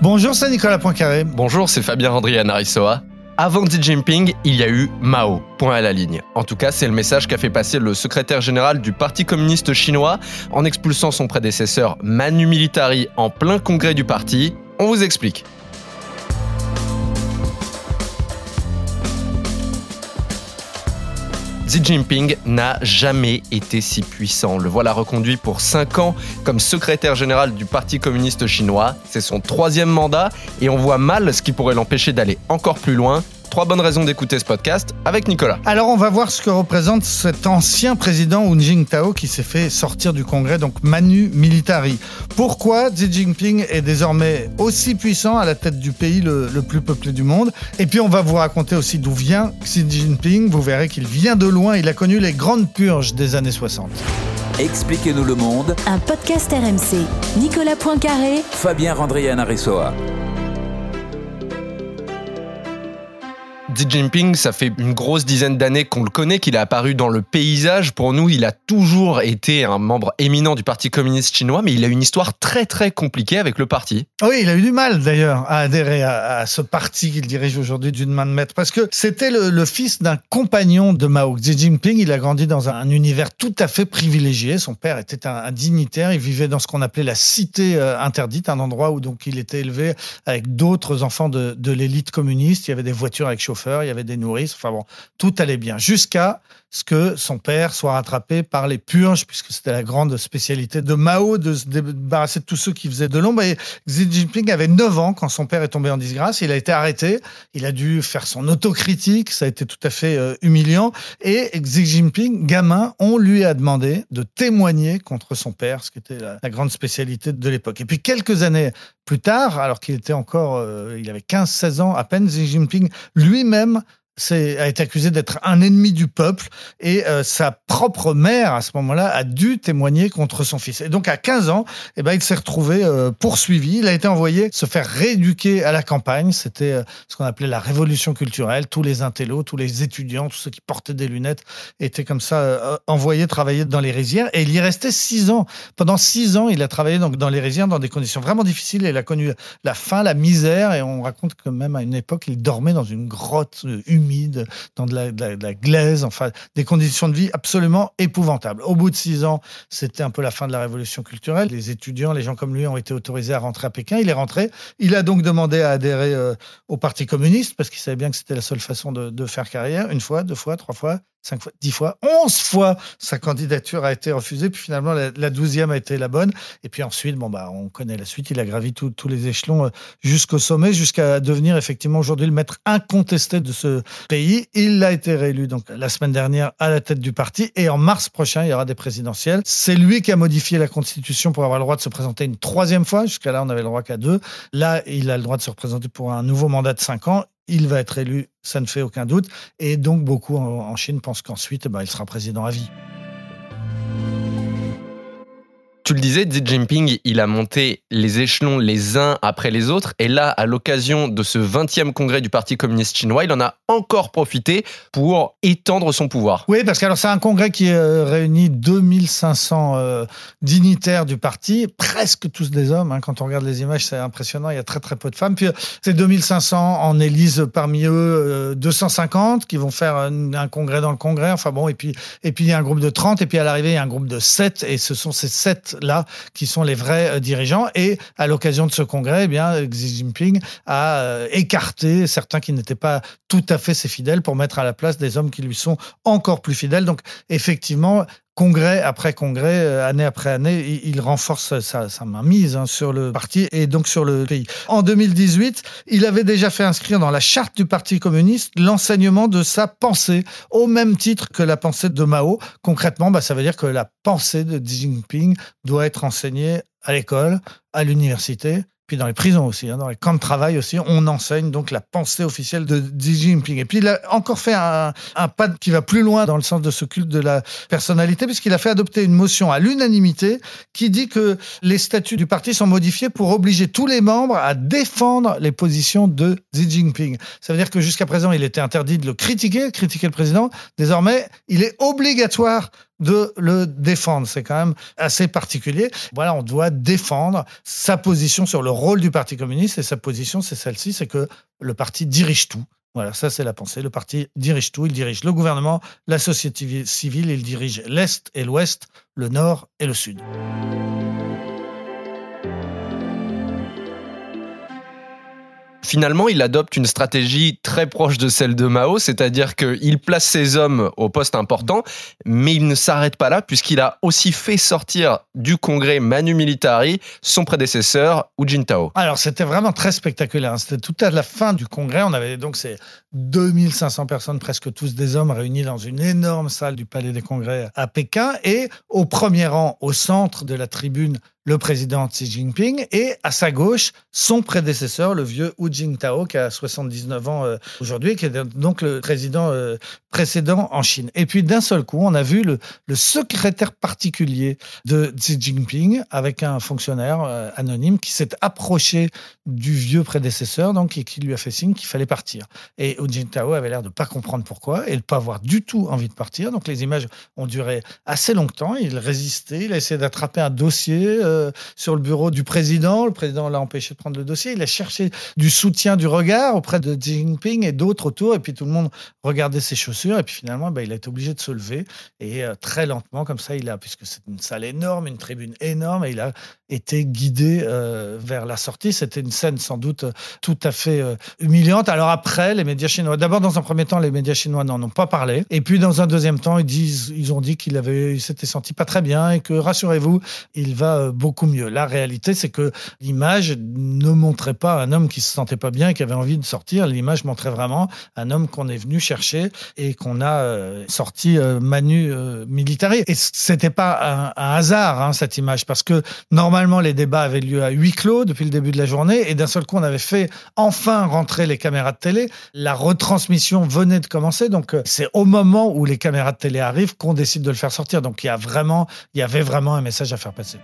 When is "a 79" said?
346.36-347.26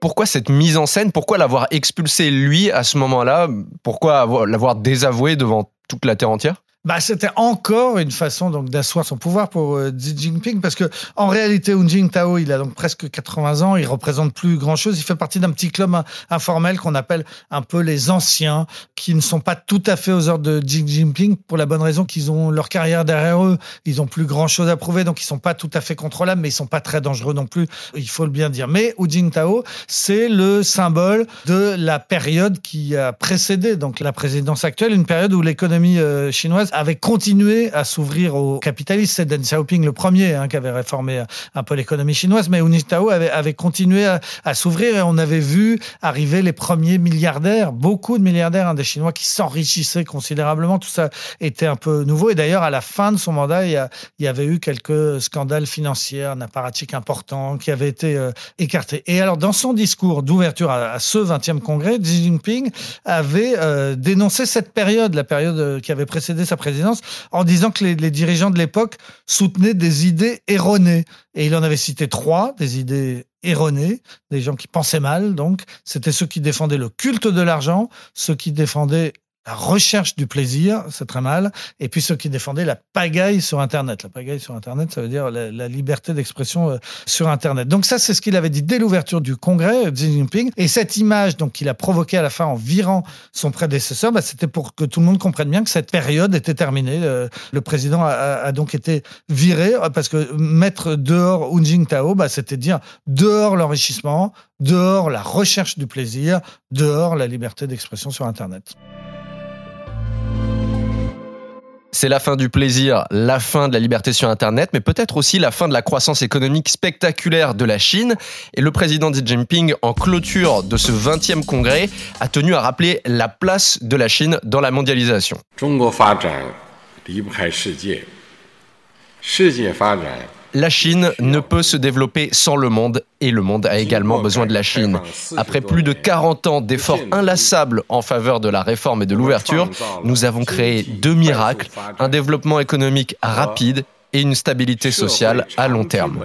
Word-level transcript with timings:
pourquoi 0.00 0.26
cette 0.26 0.48
mise 0.48 0.76
en 0.76 0.86
scène 0.86 1.12
Pourquoi 1.12 1.38
l'avoir 1.38 1.66
expulsé 1.70 2.30
lui 2.30 2.70
à 2.70 2.82
ce 2.82 2.98
moment-là? 2.98 3.48
Pourquoi 3.82 4.46
l'avoir 4.46 4.76
désavoué 4.76 5.36
devant 5.36 5.72
toute 5.88 6.04
la 6.04 6.16
terre 6.16 6.30
entière? 6.30 6.62
Bah, 6.86 7.00
c'était 7.00 7.30
encore 7.34 7.98
une 7.98 8.12
façon 8.12 8.48
donc 8.50 8.70
d'asseoir 8.70 9.04
son 9.04 9.16
pouvoir 9.16 9.48
pour 9.50 9.76
euh, 9.76 9.90
Xi 9.90 10.16
Jinping 10.16 10.60
parce 10.60 10.76
que 10.76 10.88
en 11.16 11.26
réalité 11.26 11.72
Hu 11.72 11.88
Jintao 11.88 12.38
il 12.38 12.52
a 12.52 12.58
donc 12.58 12.74
presque 12.74 13.10
80 13.10 13.62
ans, 13.62 13.74
il 13.74 13.86
représente 13.88 14.32
plus 14.32 14.56
grand 14.56 14.76
chose, 14.76 14.96
il 14.96 15.02
fait 15.02 15.16
partie 15.16 15.40
d'un 15.40 15.50
petit 15.50 15.72
club 15.72 16.00
informel 16.30 16.78
qu'on 16.78 16.94
appelle 16.94 17.24
un 17.50 17.62
peu 17.62 17.80
les 17.80 18.10
anciens 18.10 18.68
qui 18.94 19.16
ne 19.16 19.20
sont 19.20 19.40
pas 19.40 19.56
tout 19.56 19.82
à 19.84 19.96
fait 19.96 20.12
aux 20.12 20.28
ordres 20.28 20.44
de 20.44 20.60
Xi 20.60 20.86
Jinping 20.86 21.34
pour 21.34 21.58
la 21.58 21.66
bonne 21.66 21.82
raison 21.82 22.04
qu'ils 22.04 22.30
ont 22.30 22.50
leur 22.50 22.68
carrière 22.68 23.04
derrière 23.04 23.42
eux, 23.42 23.58
ils 23.84 24.00
ont 24.00 24.06
plus 24.06 24.26
grand 24.26 24.46
chose 24.46 24.68
à 24.68 24.76
prouver 24.76 25.02
donc 25.02 25.20
ils 25.20 25.26
sont 25.26 25.40
pas 25.40 25.54
tout 25.54 25.70
à 25.74 25.80
fait 25.80 25.96
contrôlables 25.96 26.40
mais 26.40 26.50
ils 26.50 26.52
sont 26.52 26.68
pas 26.68 26.80
très 26.80 27.00
dangereux 27.00 27.34
non 27.34 27.46
plus, 27.46 27.66
il 27.96 28.08
faut 28.08 28.24
le 28.24 28.30
bien 28.30 28.48
dire. 28.48 28.68
Mais 28.68 28.94
Hu 28.96 29.10
Jintao, 29.10 29.64
c'est 29.88 30.28
le 30.28 30.62
symbole 30.62 31.26
de 31.46 31.74
la 31.76 31.98
période 31.98 32.60
qui 32.60 32.96
a 32.96 33.12
précédé 33.12 33.74
donc 33.74 33.98
la 33.98 34.12
présidence 34.12 34.62
actuelle, 34.62 34.92
une 34.92 35.04
période 35.04 35.32
où 35.32 35.42
l'économie 35.42 35.98
euh, 35.98 36.30
chinoise 36.30 36.70
avait 36.76 36.96
continué 36.96 37.72
à 37.72 37.84
s'ouvrir 37.84 38.34
aux 38.34 38.58
capitalistes. 38.58 39.16
C'est 39.16 39.26
Deng 39.26 39.40
Xiaoping 39.40 39.84
le 39.84 39.92
premier 39.92 40.34
hein, 40.34 40.48
qui 40.48 40.56
avait 40.56 40.70
réformé 40.70 41.24
un 41.54 41.62
peu 41.62 41.74
l'économie 41.74 42.14
chinoise, 42.14 42.48
mais 42.48 42.60
Hu 42.60 42.72
Jintao 42.72 43.10
avait, 43.10 43.30
avait 43.30 43.54
continué 43.54 44.06
à, 44.06 44.54
s'ouvrir 44.54 44.96
et 44.96 45.02
on 45.02 45.18
avait 45.18 45.40
vu 45.40 45.78
arriver 46.02 46.42
les 46.42 46.52
premiers 46.52 46.98
milliardaires, 46.98 47.72
beaucoup 47.72 48.18
de 48.18 48.22
milliardaires, 48.22 48.68
hein, 48.68 48.74
des 48.74 48.84
Chinois 48.84 49.12
qui 49.12 49.26
s'enrichissaient 49.26 50.04
considérablement. 50.04 50.78
Tout 50.78 50.88
ça 50.88 51.10
était 51.40 51.66
un 51.66 51.76
peu 51.76 52.04
nouveau. 52.04 52.30
Et 52.30 52.34
d'ailleurs, 52.34 52.62
à 52.62 52.70
la 52.70 52.80
fin 52.80 53.12
de 53.12 53.16
son 53.16 53.32
mandat, 53.32 53.66
il 53.66 53.88
y, 54.18 54.26
avait 54.26 54.46
eu 54.46 54.58
quelques 54.58 55.20
scandales 55.20 55.66
financiers, 55.66 56.24
un 56.24 56.40
apparatchik 56.40 56.94
important 56.94 57.58
qui 57.58 57.70
avait 57.70 57.88
été 57.88 58.16
euh, 58.16 58.32
écarté. 58.58 59.02
Et 59.06 59.20
alors, 59.20 59.36
dans 59.36 59.52
son 59.52 59.72
discours 59.72 60.22
d'ouverture 60.22 60.70
à, 60.70 60.98
ce 60.98 61.18
20e 61.18 61.60
congrès, 61.60 61.98
Xi 61.98 62.24
Jinping 62.24 62.70
avait 63.04 63.54
euh, 63.58 63.94
dénoncé 63.94 64.46
cette 64.46 64.72
période, 64.72 65.14
la 65.14 65.24
période 65.24 65.58
euh, 65.58 65.80
qui 65.80 65.92
avait 65.92 66.06
précédé 66.06 66.44
sa 66.44 66.56
présidence, 66.56 66.65
en 67.32 67.44
disant 67.44 67.70
que 67.70 67.84
les, 67.84 68.10
dirigeants 68.10 68.50
de 68.50 68.58
l'époque 68.58 68.96
soutenaient 69.26 69.74
des 69.74 70.06
idées 70.06 70.42
erronées. 70.48 71.04
Et 71.34 71.46
il 71.46 71.54
en 71.54 71.62
avait 71.62 71.76
cité 71.76 72.08
trois, 72.08 72.54
des 72.58 72.78
idées 72.78 73.26
erronées, 73.42 74.02
des 74.30 74.40
gens 74.40 74.54
qui 74.54 74.68
pensaient 74.68 75.00
mal, 75.00 75.34
donc. 75.34 75.62
C'était 75.84 76.12
ceux 76.12 76.26
qui 76.26 76.40
défendaient 76.40 76.78
le 76.78 76.88
culte 76.88 77.28
de 77.28 77.42
l'argent, 77.42 77.88
ceux 78.14 78.34
qui 78.34 78.52
défendaient 78.52 79.12
la 79.46 79.54
recherche 79.54 80.16
du 80.16 80.26
plaisir, 80.26 80.84
c'est 80.90 81.06
très 81.06 81.20
mal, 81.20 81.52
et 81.78 81.88
puis 81.88 82.00
ceux 82.00 82.16
qui 82.16 82.28
défendaient 82.28 82.64
la 82.64 82.76
pagaille 82.76 83.40
sur 83.40 83.60
Internet. 83.60 84.02
La 84.02 84.08
pagaille 84.08 84.40
sur 84.40 84.54
Internet, 84.54 84.92
ça 84.92 85.00
veut 85.02 85.08
dire 85.08 85.30
la, 85.30 85.68
liberté 85.68 86.14
d'expression 86.14 86.70
euh, 86.70 86.78
sur 87.06 87.28
Internet. 87.28 87.68
Donc 87.68 87.84
ça, 87.84 87.98
c'est 87.98 88.12
ce 88.12 88.20
qu'il 88.20 88.36
avait 88.36 88.50
dit 88.50 88.62
dès 88.62 88.78
l'ouverture 88.78 89.20
du 89.20 89.36
Congrès, 89.36 89.90
Xi 89.92 90.12
Jinping. 90.12 90.50
Et 90.56 90.66
cette 90.66 90.96
image 90.96 91.36
donc 91.36 91.52
qu'il 91.52 91.68
a 91.68 91.74
provoquée 91.74 92.18
à 92.18 92.22
la 92.22 92.30
fin 92.30 92.44
en 92.44 92.56
virant 92.56 93.04
son 93.32 93.52
prédécesseur, 93.52 94.10
bah, 94.10 94.20
c'était 94.20 94.48
pour 94.48 94.74
que 94.74 94.84
tout 94.84 94.98
le 95.00 95.06
monde 95.06 95.18
comprenne 95.18 95.50
bien 95.50 95.62
que 95.62 95.70
cette 95.70 95.92
période 95.92 96.34
était 96.34 96.54
terminée. 96.54 97.00
Euh, 97.02 97.28
le 97.52 97.60
président 97.60 98.02
a, 98.04 98.50
donc 98.50 98.74
été 98.74 99.02
viré 99.28 99.74
euh, 99.74 99.90
parce 99.90 100.08
que 100.08 100.32
mettre 100.32 100.96
dehors 100.96 101.56
Hu 101.56 101.64
Jintao, 101.64 102.16
bah, 102.16 102.28
c'était 102.28 102.56
dire 102.56 102.80
dehors 103.06 103.56
l'enrichissement, 103.56 104.32
dehors 104.58 105.08
la 105.08 105.22
recherche 105.22 105.78
du 105.78 105.86
plaisir, 105.86 106.40
dehors 106.72 107.14
la 107.14 107.28
liberté 107.28 107.68
d'expression 107.68 108.10
sur 108.10 108.26
Internet. 108.26 108.74
C'est 111.92 112.08
la 112.08 112.20
fin 112.20 112.36
du 112.36 112.50
plaisir, 112.50 113.04
la 113.10 113.40
fin 113.40 113.68
de 113.68 113.72
la 113.72 113.78
liberté 113.78 114.12
sur 114.12 114.28
Internet, 114.28 114.70
mais 114.72 114.80
peut-être 114.80 115.16
aussi 115.16 115.38
la 115.38 115.50
fin 115.50 115.66
de 115.66 115.72
la 115.72 115.82
croissance 115.82 116.20
économique 116.20 116.68
spectaculaire 116.68 117.54
de 117.54 117.64
la 117.64 117.78
Chine. 117.78 118.16
Et 118.54 118.60
le 118.60 118.70
président 118.70 119.10
Xi 119.10 119.22
Jinping, 119.24 119.74
en 119.80 119.94
clôture 119.94 120.62
de 120.62 120.76
ce 120.76 120.92
20e 120.92 121.44
congrès, 121.44 121.88
a 122.20 122.28
tenu 122.28 122.54
à 122.54 122.60
rappeler 122.60 123.00
la 123.06 123.28
place 123.28 123.82
de 123.82 123.96
la 123.96 124.08
Chine 124.08 124.38
dans 124.42 124.60
la 124.60 124.70
mondialisation. 124.70 125.38
La 130.58 130.70
Chine 130.70 131.12
ne 131.18 131.40
peut 131.40 131.62
se 131.62 131.76
développer 131.76 132.30
sans 132.32 132.56
le 132.56 132.70
monde 132.70 133.04
et 133.20 133.30
le 133.30 133.42
monde 133.42 133.66
a 133.66 133.78
également 133.78 134.20
besoin 134.20 134.46
de 134.46 134.54
la 134.54 134.62
Chine. 134.62 134.98
Après 135.36 135.60
plus 135.60 135.82
de 135.82 135.92
40 135.92 136.46
ans 136.46 136.60
d'efforts 136.62 137.02
inlassables 137.12 137.82
en 137.90 138.00
faveur 138.00 138.40
de 138.40 138.48
la 138.48 138.62
réforme 138.62 139.02
et 139.02 139.06
de 139.06 139.14
l'ouverture, 139.14 139.68
nous 140.02 140.24
avons 140.24 140.46
créé 140.46 140.82
deux 140.82 141.12
miracles, 141.12 141.68
un 141.98 142.08
développement 142.08 142.58
économique 142.58 143.16
rapide 143.22 143.84
et 144.14 144.22
une 144.22 144.34
stabilité 144.34 144.90
sociale 144.92 145.46
à 145.58 145.68
long 145.68 145.84
terme. 145.84 146.24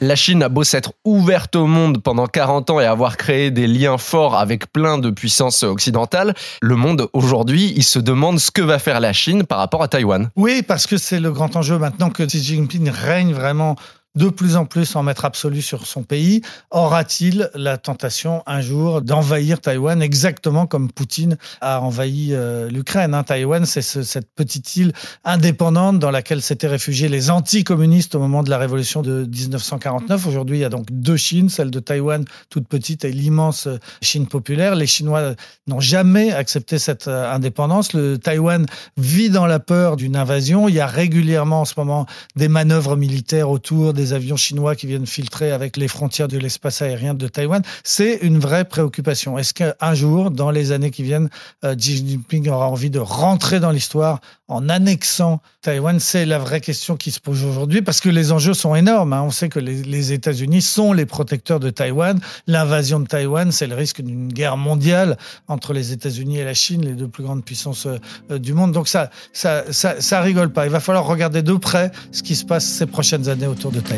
La 0.00 0.14
Chine 0.14 0.44
a 0.44 0.48
beau 0.48 0.62
s'être 0.62 0.92
ouverte 1.04 1.56
au 1.56 1.66
monde 1.66 2.00
pendant 2.00 2.28
40 2.28 2.70
ans 2.70 2.78
et 2.78 2.84
avoir 2.84 3.16
créé 3.16 3.50
des 3.50 3.66
liens 3.66 3.98
forts 3.98 4.36
avec 4.36 4.72
plein 4.72 4.96
de 4.96 5.10
puissances 5.10 5.64
occidentales, 5.64 6.34
le 6.62 6.76
monde 6.76 7.08
aujourd'hui, 7.14 7.72
il 7.74 7.82
se 7.82 7.98
demande 7.98 8.38
ce 8.38 8.52
que 8.52 8.62
va 8.62 8.78
faire 8.78 9.00
la 9.00 9.12
Chine 9.12 9.42
par 9.42 9.58
rapport 9.58 9.82
à 9.82 9.88
Taïwan. 9.88 10.30
Oui, 10.36 10.62
parce 10.62 10.86
que 10.86 10.98
c'est 10.98 11.18
le 11.18 11.32
grand 11.32 11.56
enjeu 11.56 11.78
maintenant 11.78 12.10
que 12.10 12.22
Xi 12.22 12.40
Jinping 12.40 12.88
règne 12.90 13.32
vraiment 13.32 13.74
de 14.18 14.28
plus 14.30 14.56
en 14.56 14.66
plus 14.66 14.96
en 14.96 15.04
maître 15.04 15.24
absolu 15.24 15.62
sur 15.62 15.86
son 15.86 16.02
pays, 16.02 16.42
aura-t-il 16.72 17.50
la 17.54 17.78
tentation 17.78 18.42
un 18.46 18.60
jour 18.60 19.00
d'envahir 19.00 19.60
Taïwan 19.60 20.02
exactement 20.02 20.66
comme 20.66 20.90
Poutine 20.90 21.38
a 21.60 21.80
envahi 21.80 22.30
euh, 22.32 22.68
l'Ukraine 22.68 23.14
hein? 23.14 23.22
Taïwan, 23.22 23.64
c'est 23.64 23.80
cette 23.80 24.28
petite 24.34 24.74
île 24.74 24.92
indépendante 25.24 26.00
dans 26.00 26.10
laquelle 26.10 26.42
s'étaient 26.42 26.66
réfugiés 26.66 27.08
les 27.08 27.30
anticommunistes 27.30 28.16
au 28.16 28.18
moment 28.18 28.42
de 28.42 28.50
la 28.50 28.58
révolution 28.58 29.02
de 29.02 29.24
1949. 29.24 30.26
Aujourd'hui, 30.26 30.58
il 30.58 30.60
y 30.62 30.64
a 30.64 30.68
donc 30.68 30.86
deux 30.90 31.16
Chines, 31.16 31.48
celle 31.48 31.70
de 31.70 31.78
Taïwan 31.78 32.24
toute 32.50 32.66
petite 32.66 33.04
et 33.04 33.12
l'immense 33.12 33.68
euh, 33.68 33.78
Chine 34.02 34.26
populaire. 34.26 34.74
Les 34.74 34.88
Chinois 34.88 35.34
n'ont 35.68 35.80
jamais 35.80 36.32
accepté 36.32 36.80
cette 36.80 37.06
euh, 37.06 37.32
indépendance. 37.32 37.92
Le 37.92 38.18
Taïwan 38.18 38.66
vit 38.96 39.30
dans 39.30 39.46
la 39.46 39.60
peur 39.60 39.94
d'une 39.94 40.16
invasion. 40.16 40.68
Il 40.68 40.74
y 40.74 40.80
a 40.80 40.88
régulièrement 40.88 41.60
en 41.60 41.64
ce 41.64 41.74
moment 41.76 42.06
des 42.34 42.48
manœuvres 42.48 42.96
militaires 42.96 43.50
autour 43.50 43.92
des 43.92 44.07
avions 44.12 44.36
chinois 44.36 44.74
qui 44.76 44.86
viennent 44.86 45.06
filtrer 45.06 45.52
avec 45.52 45.76
les 45.76 45.88
frontières 45.88 46.28
de 46.28 46.38
l'espace 46.38 46.82
aérien 46.82 47.14
de 47.14 47.28
Taïwan. 47.28 47.62
C'est 47.84 48.18
une 48.22 48.38
vraie 48.38 48.64
préoccupation. 48.64 49.38
Est-ce 49.38 49.54
qu'un 49.54 49.94
jour, 49.94 50.30
dans 50.30 50.50
les 50.50 50.72
années 50.72 50.90
qui 50.90 51.02
viennent, 51.02 51.30
euh, 51.64 51.74
Xi 51.74 52.06
Jinping 52.06 52.48
aura 52.48 52.68
envie 52.68 52.90
de 52.90 52.98
rentrer 52.98 53.60
dans 53.60 53.70
l'histoire 53.70 54.20
en 54.48 54.68
annexant 54.68 55.40
Taïwan? 55.62 56.00
C'est 56.00 56.26
la 56.26 56.38
vraie 56.38 56.60
question 56.60 56.96
qui 56.96 57.10
se 57.10 57.20
pose 57.20 57.44
aujourd'hui 57.44 57.82
parce 57.82 58.00
que 58.00 58.08
les 58.08 58.32
enjeux 58.32 58.54
sont 58.54 58.74
énormes. 58.74 59.12
Hein. 59.12 59.22
On 59.22 59.30
sait 59.30 59.48
que 59.48 59.58
les, 59.58 60.12
États-Unis 60.12 60.62
sont 60.62 60.92
les 60.92 61.06
protecteurs 61.06 61.60
de 61.60 61.70
Taïwan. 61.70 62.20
L'invasion 62.46 63.00
de 63.00 63.06
Taïwan, 63.06 63.52
c'est 63.52 63.66
le 63.66 63.74
risque 63.74 64.00
d'une 64.00 64.28
guerre 64.28 64.56
mondiale 64.56 65.18
entre 65.48 65.72
les 65.72 65.92
États-Unis 65.92 66.38
et 66.38 66.44
la 66.44 66.54
Chine, 66.54 66.84
les 66.84 66.94
deux 66.94 67.08
plus 67.08 67.24
grandes 67.24 67.44
puissances 67.44 67.86
euh, 67.86 68.38
du 68.38 68.54
monde. 68.54 68.72
Donc 68.72 68.88
ça, 68.88 69.10
ça, 69.32 69.64
ça, 69.72 70.00
ça 70.00 70.20
rigole 70.20 70.52
pas. 70.52 70.66
Il 70.66 70.72
va 70.72 70.80
falloir 70.80 71.06
regarder 71.06 71.42
de 71.42 71.54
près 71.54 71.90
ce 72.12 72.22
qui 72.22 72.36
se 72.36 72.44
passe 72.44 72.64
ces 72.64 72.86
prochaines 72.86 73.28
années 73.28 73.46
autour 73.46 73.72
de 73.72 73.80
Taïwan. 73.80 73.97